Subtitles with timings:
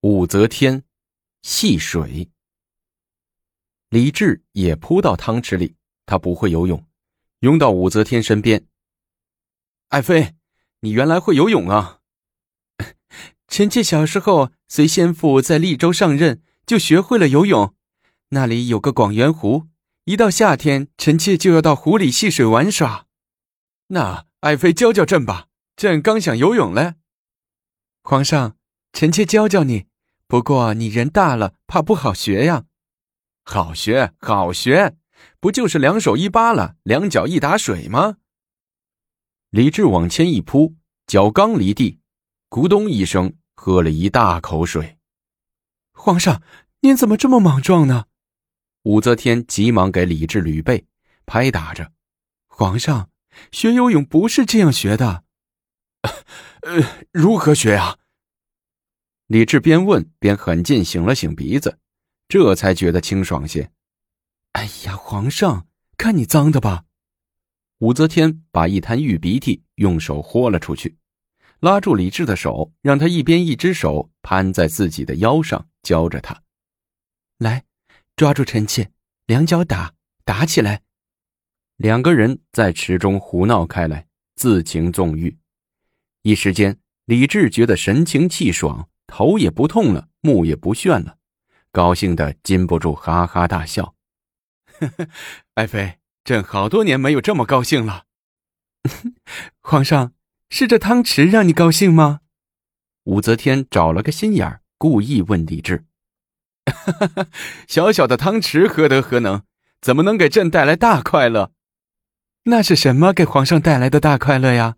[0.00, 0.84] 武则天
[1.42, 2.30] 戏水。
[3.88, 5.74] 李治也扑到汤池里，
[6.06, 6.86] 他不会游泳，
[7.40, 8.68] 拥到武则天身边。
[9.88, 10.36] 爱妃，
[10.80, 11.98] 你原来会游泳啊！
[13.48, 17.74] 臣妾小时候随先父在利州上任，就学会了游泳。
[18.28, 19.66] 那里有个广元湖，
[20.04, 23.06] 一到夏天，臣妾就要到湖里戏水玩耍。
[23.88, 26.94] 那爱妃教教朕吧，朕刚想游泳嘞。
[28.04, 28.56] 皇上，
[28.92, 29.87] 臣妾教教你。
[30.28, 32.66] 不过你人大了，怕不好学呀。
[33.46, 34.94] 好学，好学，
[35.40, 38.18] 不就是两手一扒拉，两脚一打水吗？
[39.48, 42.00] 李治往前一扑，脚刚离地，
[42.50, 44.98] 咕咚一声，喝了一大口水。
[45.92, 46.42] 皇上，
[46.80, 48.04] 您怎么这么莽撞呢？
[48.82, 50.86] 武则天急忙给李治捋背，
[51.24, 51.92] 拍打着。
[52.46, 53.08] 皇上，
[53.50, 55.24] 学游泳不是这样学的。
[56.60, 56.82] 呃，
[57.12, 57.96] 如何学呀？
[59.28, 61.78] 李治边问边狠劲擤了擤鼻子，
[62.28, 63.70] 这才觉得清爽些。
[64.52, 65.66] 哎呀，皇上，
[65.98, 66.86] 看你脏的吧！
[67.80, 70.96] 武则天把一滩玉鼻涕用手豁了出去，
[71.60, 76.42] 拉住李治的手，让他一边一只手攀在自己的腰上，教着他
[77.36, 77.64] ：“来，
[78.16, 78.90] 抓住臣妾，
[79.26, 79.92] 两脚打，
[80.24, 80.80] 打起来。”
[81.76, 85.36] 两个人在池中胡闹开来，自情纵欲。
[86.22, 88.88] 一时间，李治觉得神清气爽。
[89.08, 91.16] 头也不痛了，目也不眩了，
[91.72, 93.94] 高兴的禁不住哈哈大笑。
[95.54, 98.04] 爱妃，朕好多年没有这么高兴了。
[99.60, 100.12] 皇上，
[100.50, 102.20] 是这汤匙让你高兴吗？
[103.04, 105.86] 武则天找了个心眼儿，故意问李治
[107.66, 109.42] ：“小小的汤匙何德何能，
[109.80, 111.52] 怎么能给朕带来大快乐？
[112.44, 114.76] 那是什么给皇上带来的大快乐呀？”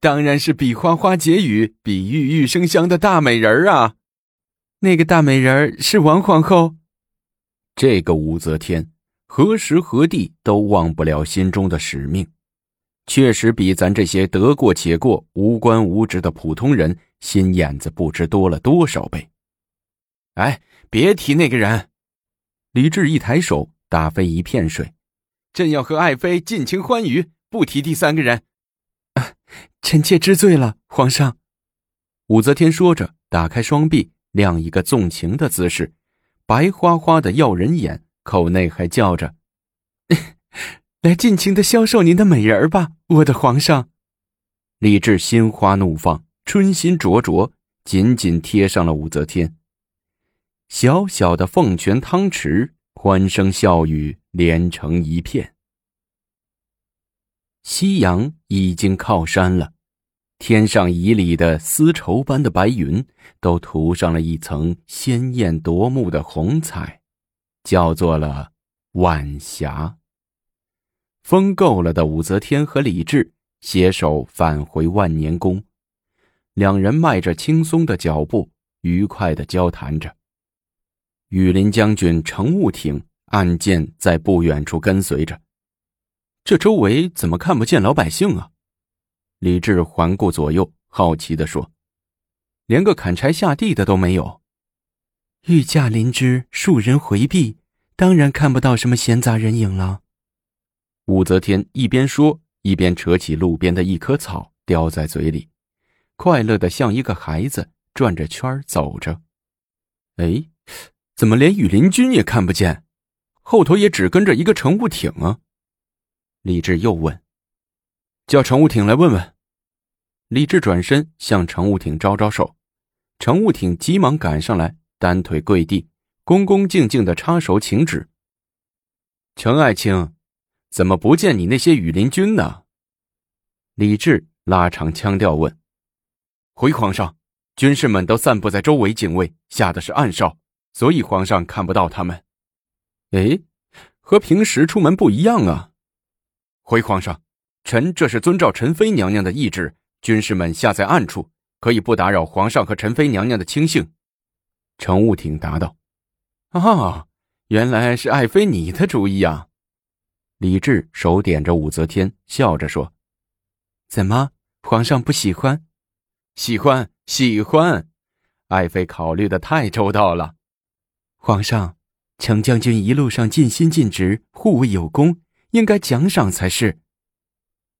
[0.00, 3.94] 当然是比花花解语、比玉玉生香的大美人儿啊！
[4.80, 6.74] 那个大美人儿是王皇后。
[7.76, 8.90] 这个武则天
[9.26, 12.26] 何时何地都忘不了心中的使命，
[13.06, 19.28] 确实比咱这些得过且过、无官无职的普通人心眼子不知多了多少倍。
[20.34, 20.60] 哎，
[20.90, 21.88] 别提那个人！
[22.72, 24.92] 李治一抬手打飞一片水，
[25.52, 28.42] 朕要和爱妃尽情欢愉，不提第三个人。
[29.80, 31.36] 臣妾知罪了，皇上。
[32.28, 35.92] 武则天说着，打开双臂，亮一个纵情的姿势，
[36.46, 39.34] 白花花的耀人眼，口内还叫着
[41.02, 43.90] ：“来尽情的销售您的美人吧，我的皇上。”
[44.78, 47.52] 李治心花怒放，春心灼灼，
[47.84, 49.56] 紧紧贴上了武则天。
[50.68, 55.54] 小小的凤泉汤池，欢声笑语连成一片。
[57.62, 59.72] 夕阳已经靠山了，
[60.38, 63.04] 天上迤逦的丝绸般的白云
[63.40, 67.00] 都涂上了一层鲜艳夺目的红彩，
[67.62, 68.50] 叫做了
[68.92, 69.96] 晚霞。
[71.22, 75.62] 疯够了的武则天和李治携手返回万年宫，
[76.54, 80.16] 两人迈着轻松的脚步，愉快的交谈着。
[81.28, 85.40] 羽林将军乘雾挺暗箭在不远处跟随着。
[86.44, 88.50] 这周围怎么看不见老百姓啊？
[89.38, 91.70] 李治环顾左右，好奇地说
[92.66, 94.40] ：“连个砍柴下地的都没有。”
[95.46, 97.58] 御驾临之，庶人回避，
[97.94, 100.00] 当然看不到什么闲杂人影了。
[101.06, 105.48] 武则天一边说，一边扯起路边的一棵草，叼在嘴里，
[106.16, 109.20] 快乐的像一个孩子，转着圈走着。
[110.16, 110.44] 哎，
[111.14, 112.84] 怎么连羽林军也看不见？
[113.42, 115.38] 后头也只跟着一个乘务艇啊？
[116.42, 117.22] 李治又问
[118.26, 119.34] ：“叫乘务艇来问问。”
[120.28, 122.56] 李治转身向乘务艇招招手，
[123.18, 125.88] 乘务艇急忙赶上来，单腿跪地，
[126.24, 128.08] 恭恭敬敬的插手请旨。
[129.36, 130.14] 程爱卿，
[130.70, 132.64] 怎么不见你那些羽林军呢？
[133.74, 135.58] 李治拉长腔调问
[136.54, 137.16] ：“回皇上，
[137.54, 140.38] 军士们都散布在周围警卫，下的是暗哨，
[140.72, 142.24] 所以皇上看不到他们。”
[143.12, 143.38] 哎，
[144.00, 145.71] 和平时出门不一样啊。
[146.62, 147.20] 回皇上，
[147.64, 151.30] 臣这是遵照陈妃娘娘的意志，军士们下在暗处，
[151.60, 153.92] 可以不打扰皇上和陈妃娘娘的清幸。
[154.78, 155.76] 乘务挺答道
[156.50, 157.06] ：“啊，
[157.48, 159.48] 原来是爱妃你的主意啊！”
[160.38, 162.94] 李治手点着武则天，笑着说
[163.88, 164.30] ：“怎么，
[164.62, 165.66] 皇上不喜欢？
[166.36, 167.88] 喜欢，喜欢！
[168.48, 170.36] 爱妃考虑的太周到了。
[171.16, 171.76] 皇上，
[172.18, 175.20] 程将军一路上尽心尽职，护卫有功。”
[175.52, 176.80] 应该奖赏才是。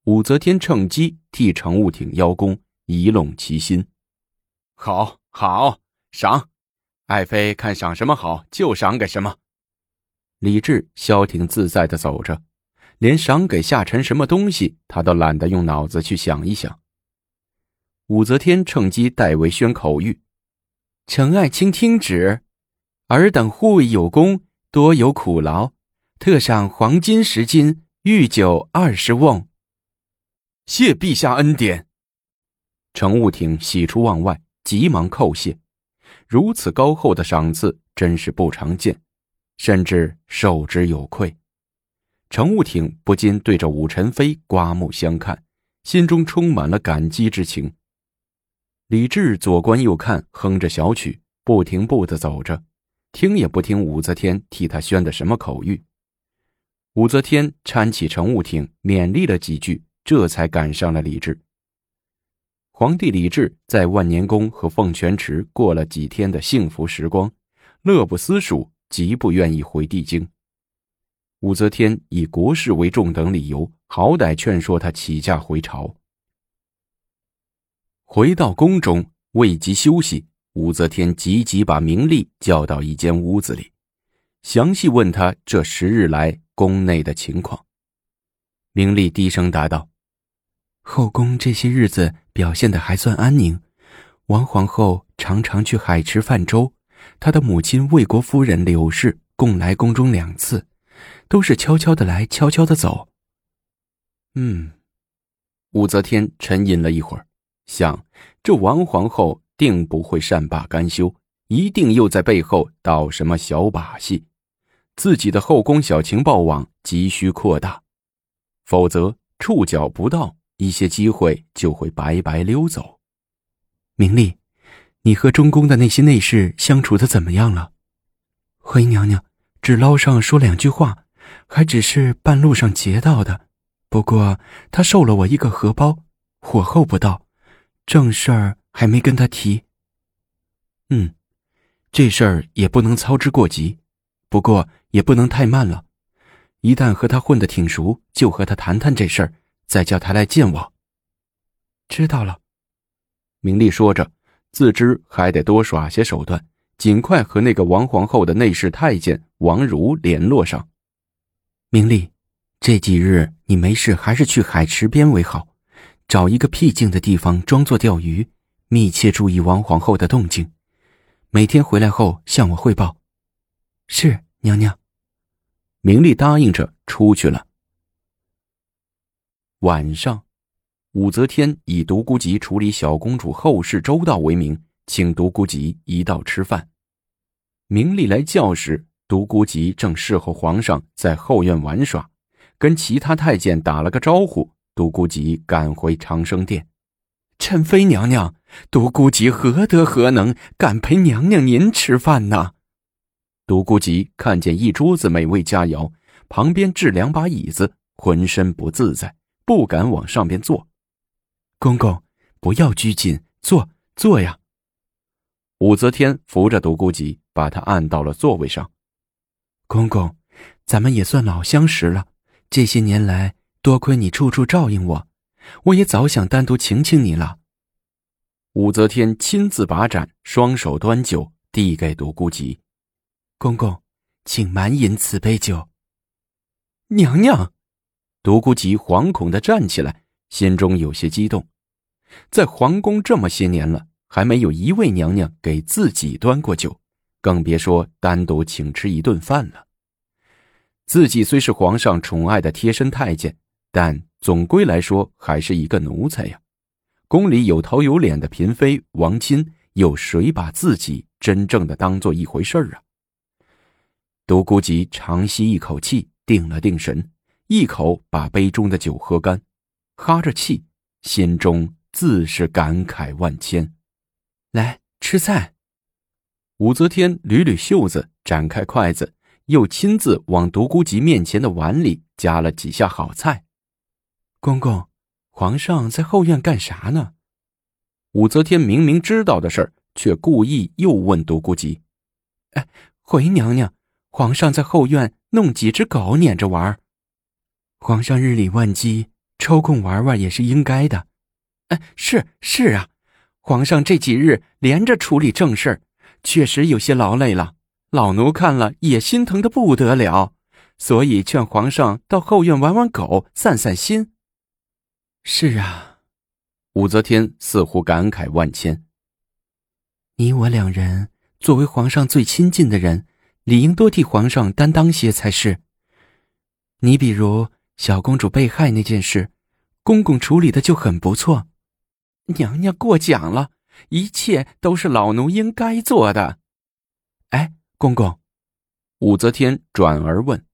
[0.04, 3.86] 武则天趁机替乘务挺邀功，以拢其心。
[4.74, 5.78] 好，好，
[6.10, 6.50] 赏
[7.06, 9.36] 爱妃看赏什么好就赏给什么。
[10.38, 12.42] 李治消停自在的走着，
[12.98, 16.80] 连赏给夏臣什么东西，他都懒得用脑子去想一想。
[18.08, 20.18] 武则天趁机代为宣口谕
[21.06, 22.42] ：“陈爱卿听旨，
[23.06, 25.72] 尔等护卫有功，多有苦劳，
[26.24, 29.48] 特赏黄金十斤，御酒二十瓮。”
[30.66, 31.88] 谢陛下恩典。
[32.94, 35.58] 程务挺喜出望外，急忙叩谢。
[36.28, 39.00] 如此高厚的赏赐，真是不常见，
[39.58, 41.36] 甚至受之有愧。
[42.30, 45.42] 程务挺不禁对着武宸妃刮目相看，
[45.82, 47.74] 心中充满了感激之情。
[48.86, 52.62] 李治左观右看，哼着小曲，不停步的走着，
[53.10, 55.82] 听也不听武则天替他宣的什么口谕。
[56.94, 59.82] 武则天搀起乘务艇，勉励了几句。
[60.04, 61.38] 这才赶上了李治。
[62.72, 67.30] 皇帝李治在万年宫和凤泉池过了几天的幸福时光，
[67.82, 70.28] 乐不思蜀，极不愿意回帝京。
[71.38, 75.94] 武则天以国事为重等理由，好歹劝说他起驾回朝。
[78.04, 83.70] 回到宫中，未及休息，武则天急急把明丽叫到一间屋子里，
[84.42, 87.66] 详细问他这十日来宫内的情况。
[88.70, 89.88] 明丽低声答道。
[90.80, 93.60] 后宫这些日子表现的还算安宁，
[94.26, 96.72] 王皇后常常去海池泛舟，
[97.18, 100.64] 她的母亲魏国夫人柳氏共来宫中两次，
[101.26, 103.08] 都是悄悄的来，悄悄的走。
[104.36, 104.70] 嗯，
[105.72, 107.26] 武则天沉吟了一会儿，
[107.66, 108.06] 想
[108.40, 111.12] 这王皇后定不会善罢甘休，
[111.48, 114.24] 一定又在背后捣什么小把戏，
[114.96, 117.82] 自己的后宫小情报网急需扩大，
[118.64, 120.36] 否则触角不到。
[120.58, 123.00] 一些机会就会白白溜走。
[123.96, 124.36] 明丽，
[125.00, 127.72] 你和中宫的那些内侍相处的怎么样了？
[128.58, 129.24] 回娘娘，
[129.60, 131.06] 只捞上说两句话，
[131.48, 133.48] 还只是半路上劫到的。
[133.88, 134.38] 不过
[134.70, 136.04] 他受了我一个荷包，
[136.40, 137.26] 火候不到，
[137.84, 139.64] 正事儿还没跟他提。
[140.90, 141.12] 嗯，
[141.90, 143.78] 这事儿也不能操之过急，
[144.28, 145.84] 不过也不能太慢了。
[146.60, 149.34] 一旦和他混得挺熟，就和他谈谈这事儿。
[149.66, 150.72] 再叫他来见我。
[151.88, 152.40] 知道了，
[153.40, 154.10] 明丽说着，
[154.50, 156.44] 自知还得多耍些手段，
[156.76, 160.68] 尽快和那个王皇后的内侍太监王如联络上。
[161.70, 162.10] 明丽，
[162.60, 165.48] 这几日你没事还是去海池边为好，
[166.06, 168.28] 找一个僻静的地方装作钓鱼，
[168.68, 170.52] 密切注意王皇后的动静，
[171.30, 172.98] 每天回来后向我汇报。
[173.88, 174.81] 是娘娘。
[175.84, 177.44] 明丽答应着出去了。
[179.58, 180.22] 晚上，
[180.92, 186.68] 武则天以独孤及处理小公主后事周到为名，请独孤及一道吃饭。
[187.66, 192.08] 明丽来叫时，独孤及正侍候皇上在后院玩耍，
[192.58, 194.52] 跟其他太监打了个招呼。
[194.76, 196.68] 独孤及赶回长生殿。
[197.40, 198.36] 臣妃娘娘，
[198.70, 202.52] 独孤及何德何能，敢陪娘娘您吃饭呢？
[203.52, 205.92] 独孤及看见一桌子美味佳肴，
[206.30, 209.14] 旁边置两把椅子，浑身不自在。
[209.44, 210.66] 不敢往上边坐，
[211.58, 212.02] 公公
[212.40, 214.38] 不要拘谨，坐坐呀。
[215.58, 218.70] 武则天扶着独孤及，把他按到了座位上。
[219.66, 220.16] 公公，
[220.64, 222.06] 咱们也算老相识了，
[222.48, 225.06] 这些年来多亏你处处照应我，
[225.64, 227.40] 我也早想单独请请你了。
[228.54, 232.58] 武则天亲自把盏，双手端酒递给独孤及，
[233.42, 233.82] 公公，
[234.24, 235.68] 请满饮此杯酒。
[236.86, 237.52] 娘娘。
[238.22, 241.44] 独孤及惶恐的站起来，心中有些激动。
[242.30, 246.80] 在皇宫这么些年了，还没有一位娘娘给自己端过酒，
[247.20, 249.66] 更别说单独请吃一顿饭了。
[250.86, 253.36] 自己虽是皇上宠爱的贴身太监，
[253.72, 256.40] 但总归来说还是一个奴才呀。
[257.08, 262.82] 宫里有头有脸的嫔妃、王亲，有谁把自己真正的当做一回事儿啊？
[264.32, 267.10] 独孤及长吸一口气，定了定神。
[267.48, 269.42] 一口把杯中的酒喝干，
[269.96, 270.64] 哈着气，
[271.02, 273.74] 心中自是感慨万千。
[274.52, 275.52] 来吃菜。
[276.56, 279.12] 武则天捋捋袖子，展开筷子，
[279.44, 283.44] 又亲自往独孤及面前的碗里夹了几下好菜。
[284.40, 284.88] 公公，
[285.28, 287.12] 皇上在后院干啥呢？
[288.12, 291.82] 武则天明明知道的事儿，却故意又问独孤及
[292.56, 292.66] ：“哎，
[293.02, 293.74] 回娘娘，
[294.12, 296.78] 皇上在后院弄几只狗撵着玩。”
[297.80, 301.08] 皇上日理万机，抽空玩玩也是应该的。
[301.68, 302.90] 哎，是是啊，
[303.40, 305.80] 皇上这几日连着处理正事儿，
[306.22, 307.54] 确实有些劳累了，
[307.90, 310.34] 老奴看了也心疼的不得了，
[310.78, 314.12] 所以劝皇上到后院玩玩狗，散散心。
[315.24, 316.00] 是啊，
[316.74, 318.84] 武则天似乎感慨万千。
[320.16, 321.08] 你我两人
[321.40, 323.06] 作为皇上最亲近的人，
[323.44, 325.60] 理应多替皇上担当些才是。
[326.80, 329.30] 你比如小公主被害那件事，
[329.82, 331.46] 公公处理的就很不错。
[332.26, 333.50] 娘娘过奖了。
[333.88, 336.38] 一切都是老奴应该做的。
[337.30, 338.20] 哎，公公，
[338.98, 340.44] 武则天转而问：“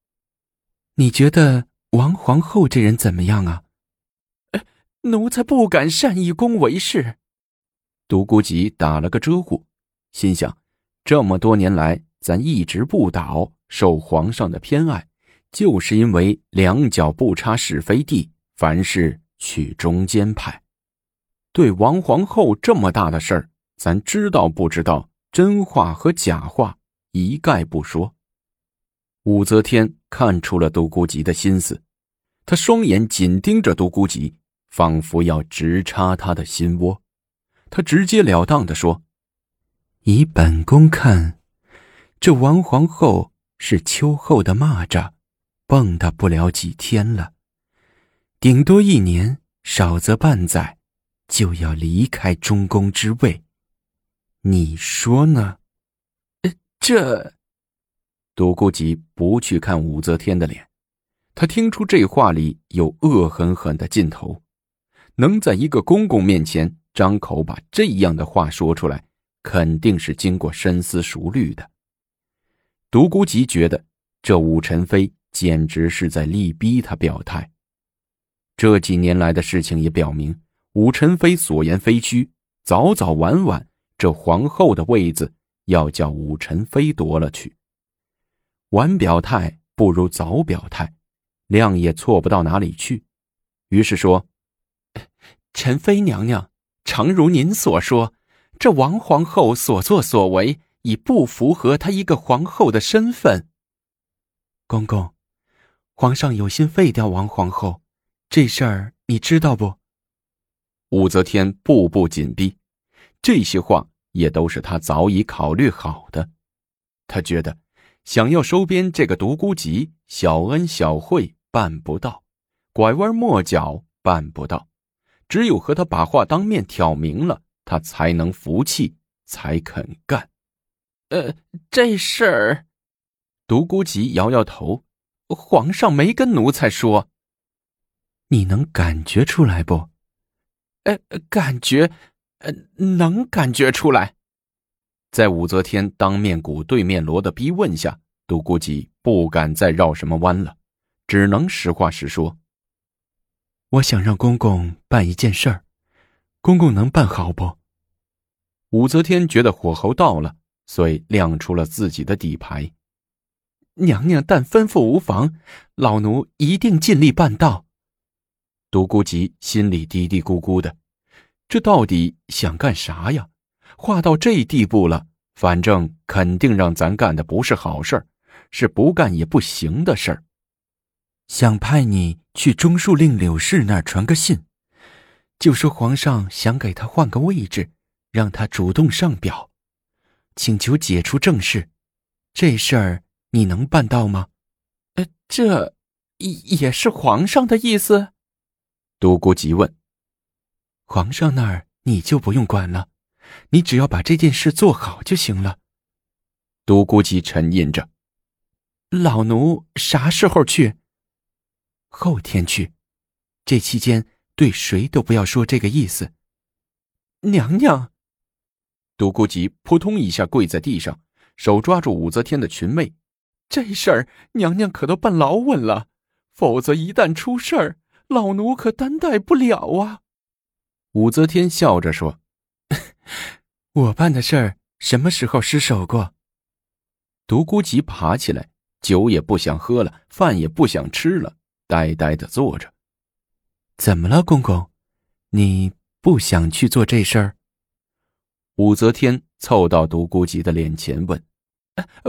[0.95, 3.65] 你觉得王皇后这人怎么样啊？”
[5.03, 7.19] 奴才不敢擅以公为事。
[8.07, 9.67] 独孤及打了个遮呼，
[10.13, 10.57] 心想：
[11.05, 15.07] 这么多年来，咱一直不倒，受皇上的偏爱，
[15.53, 20.63] 就是因为两脚不插是非地，凡事取中间派。
[21.53, 25.09] 对王皇后这么大的事儿，咱知道不知道？
[25.31, 26.79] 真话和假话
[27.13, 28.15] 一概不说。
[29.25, 31.83] 武则天看出了独孤及的心思，
[32.47, 34.35] 她双眼紧盯着独孤及，
[34.71, 37.03] 仿佛要直插他的心窝。
[37.69, 39.03] 她直截了当的说
[40.05, 41.38] ：“以本宫看，
[42.21, 45.13] 这王皇后是秋后的蚂蚱，
[45.67, 47.33] 蹦跶不了几天了，
[48.41, 50.77] 顶多一年，少则半载。”
[51.29, 53.45] 就要离开中宫之位，
[54.41, 55.59] 你说呢？
[56.81, 57.35] 这，
[58.35, 60.67] 独孤及不去看武则天的脸，
[61.35, 64.43] 他听出这话里有恶狠狠的劲头，
[65.17, 69.05] 能在一个公公面前张口把这样的话说出来，
[69.43, 71.71] 肯定是经过深思熟虑的。
[72.91, 73.85] 独孤及觉得
[74.23, 77.51] 这武宸妃简直是在力逼他表态。
[78.57, 80.41] 这几年来的事情也表明。
[80.73, 82.31] 武宸妃所言非虚，
[82.63, 83.67] 早早晚晚，
[83.97, 85.33] 这皇后的位子
[85.65, 87.57] 要叫武宸妃夺了去。
[88.71, 90.95] 晚表态不如早表态，
[91.47, 93.05] 量也错不到哪里去。
[93.71, 94.27] 于是说
[95.53, 96.51] ：“陈妃娘娘，
[96.85, 98.13] 诚如您所说，
[98.59, 103.49] 这王皇后所作所为已不符合她一个皇后的身份。
[104.67, 105.15] 公公，
[105.95, 107.83] 皇上有心废掉王皇后，
[108.29, 109.77] 这事儿你知道不？”
[110.91, 112.57] 武则天步步紧逼，
[113.21, 116.31] 这些话也都是他早已考虑好的。
[117.07, 117.59] 他觉得，
[118.05, 122.23] 想要收编这个独孤及，小恩小惠办不到，
[122.73, 124.69] 拐弯抹角办不到，
[125.29, 130.31] 只有和他把话当面挑明了，他才能服气，才肯干。
[131.09, 131.35] 呃，
[131.71, 132.67] 这事儿，
[133.47, 134.85] 独孤及摇摇头，
[135.29, 137.09] 皇上没跟奴才说。
[138.29, 139.89] 你能感觉出来不？
[140.85, 140.99] 呃，
[141.31, 141.91] 感觉，
[142.39, 142.53] 呃，
[142.97, 144.15] 能感觉出来。
[145.11, 150.59] 在武则天当面鼓对面锣的逼问下，独孤及不敢再绕什么弯了，
[151.07, 152.37] 只能实话实说。
[153.71, 155.65] 我想让公公办一件事儿，
[156.43, 157.57] 公公能办好不？
[158.71, 160.37] 武则天觉得火候到了，
[160.69, 162.71] 所以亮出了自己的底牌。
[163.75, 165.35] 娘娘但吩咐无妨，
[165.75, 167.65] 老奴一定尽力办到。
[168.71, 170.77] 独孤及心里嘀嘀咕咕的，
[171.49, 173.29] 这到底想干啥呀？
[173.77, 175.07] 话到这地步了，
[175.37, 178.07] 反正肯定让咱干的不是好事儿，
[178.51, 180.25] 是不干也不行的事儿。
[181.29, 184.45] 想派你去中书令柳氏那儿传个信，
[185.39, 187.71] 就说皇上想给他换个位置，
[188.11, 189.48] 让他主动上表，
[190.39, 191.69] 请求解除政事。
[192.33, 194.29] 这事儿你能办到吗？
[194.95, 195.75] 呃，这
[196.17, 198.13] 也是皇上的意思。
[199.01, 199.77] 独孤急问
[200.87, 202.89] ：“皇上那儿你就不用管了，
[203.51, 205.59] 你只要把这件事做好就行了。”
[206.65, 207.91] 独孤及沉吟着
[208.91, 210.77] ：“老奴啥时候去？
[211.89, 212.73] 后天去。
[213.45, 216.13] 这期间对谁都不要说这个意思。”
[217.23, 217.93] 娘娘，
[218.99, 221.01] 独孤及扑通一下跪在地上，
[221.37, 222.93] 手抓住武则天的裙袂
[223.49, 225.87] ：“这事儿娘娘可都办牢稳了，
[226.35, 227.79] 否则一旦出事儿。”
[228.09, 230.01] 老奴可担待不了啊！
[230.93, 232.21] 武则天笑着说
[233.73, 236.15] ：“我办的事儿什么时候失手过？”
[237.29, 238.49] 独孤及爬起来，
[238.81, 241.37] 酒也不想喝了，饭也不想吃了，
[241.67, 242.73] 呆呆的坐着。
[243.77, 244.71] 怎么了，公公？
[245.33, 247.37] 你不想去做这事儿？
[248.59, 251.23] 武则天凑到独孤及的脸前问：“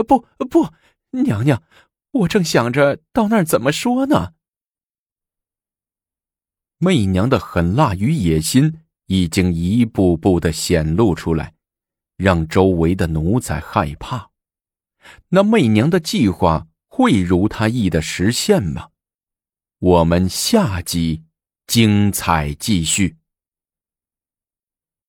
[0.06, 0.68] 不不，
[1.10, 1.62] 娘娘，
[2.10, 4.34] 我正想着到那儿怎么说呢。”
[6.78, 11.54] 媚娘的狠辣与野心已经一步步的显露出来，
[12.16, 14.30] 让周围的奴才害怕。
[15.28, 18.88] 那媚娘的计划会如他意的实现吗？
[19.78, 21.22] 我们下集
[21.68, 23.19] 精彩继续。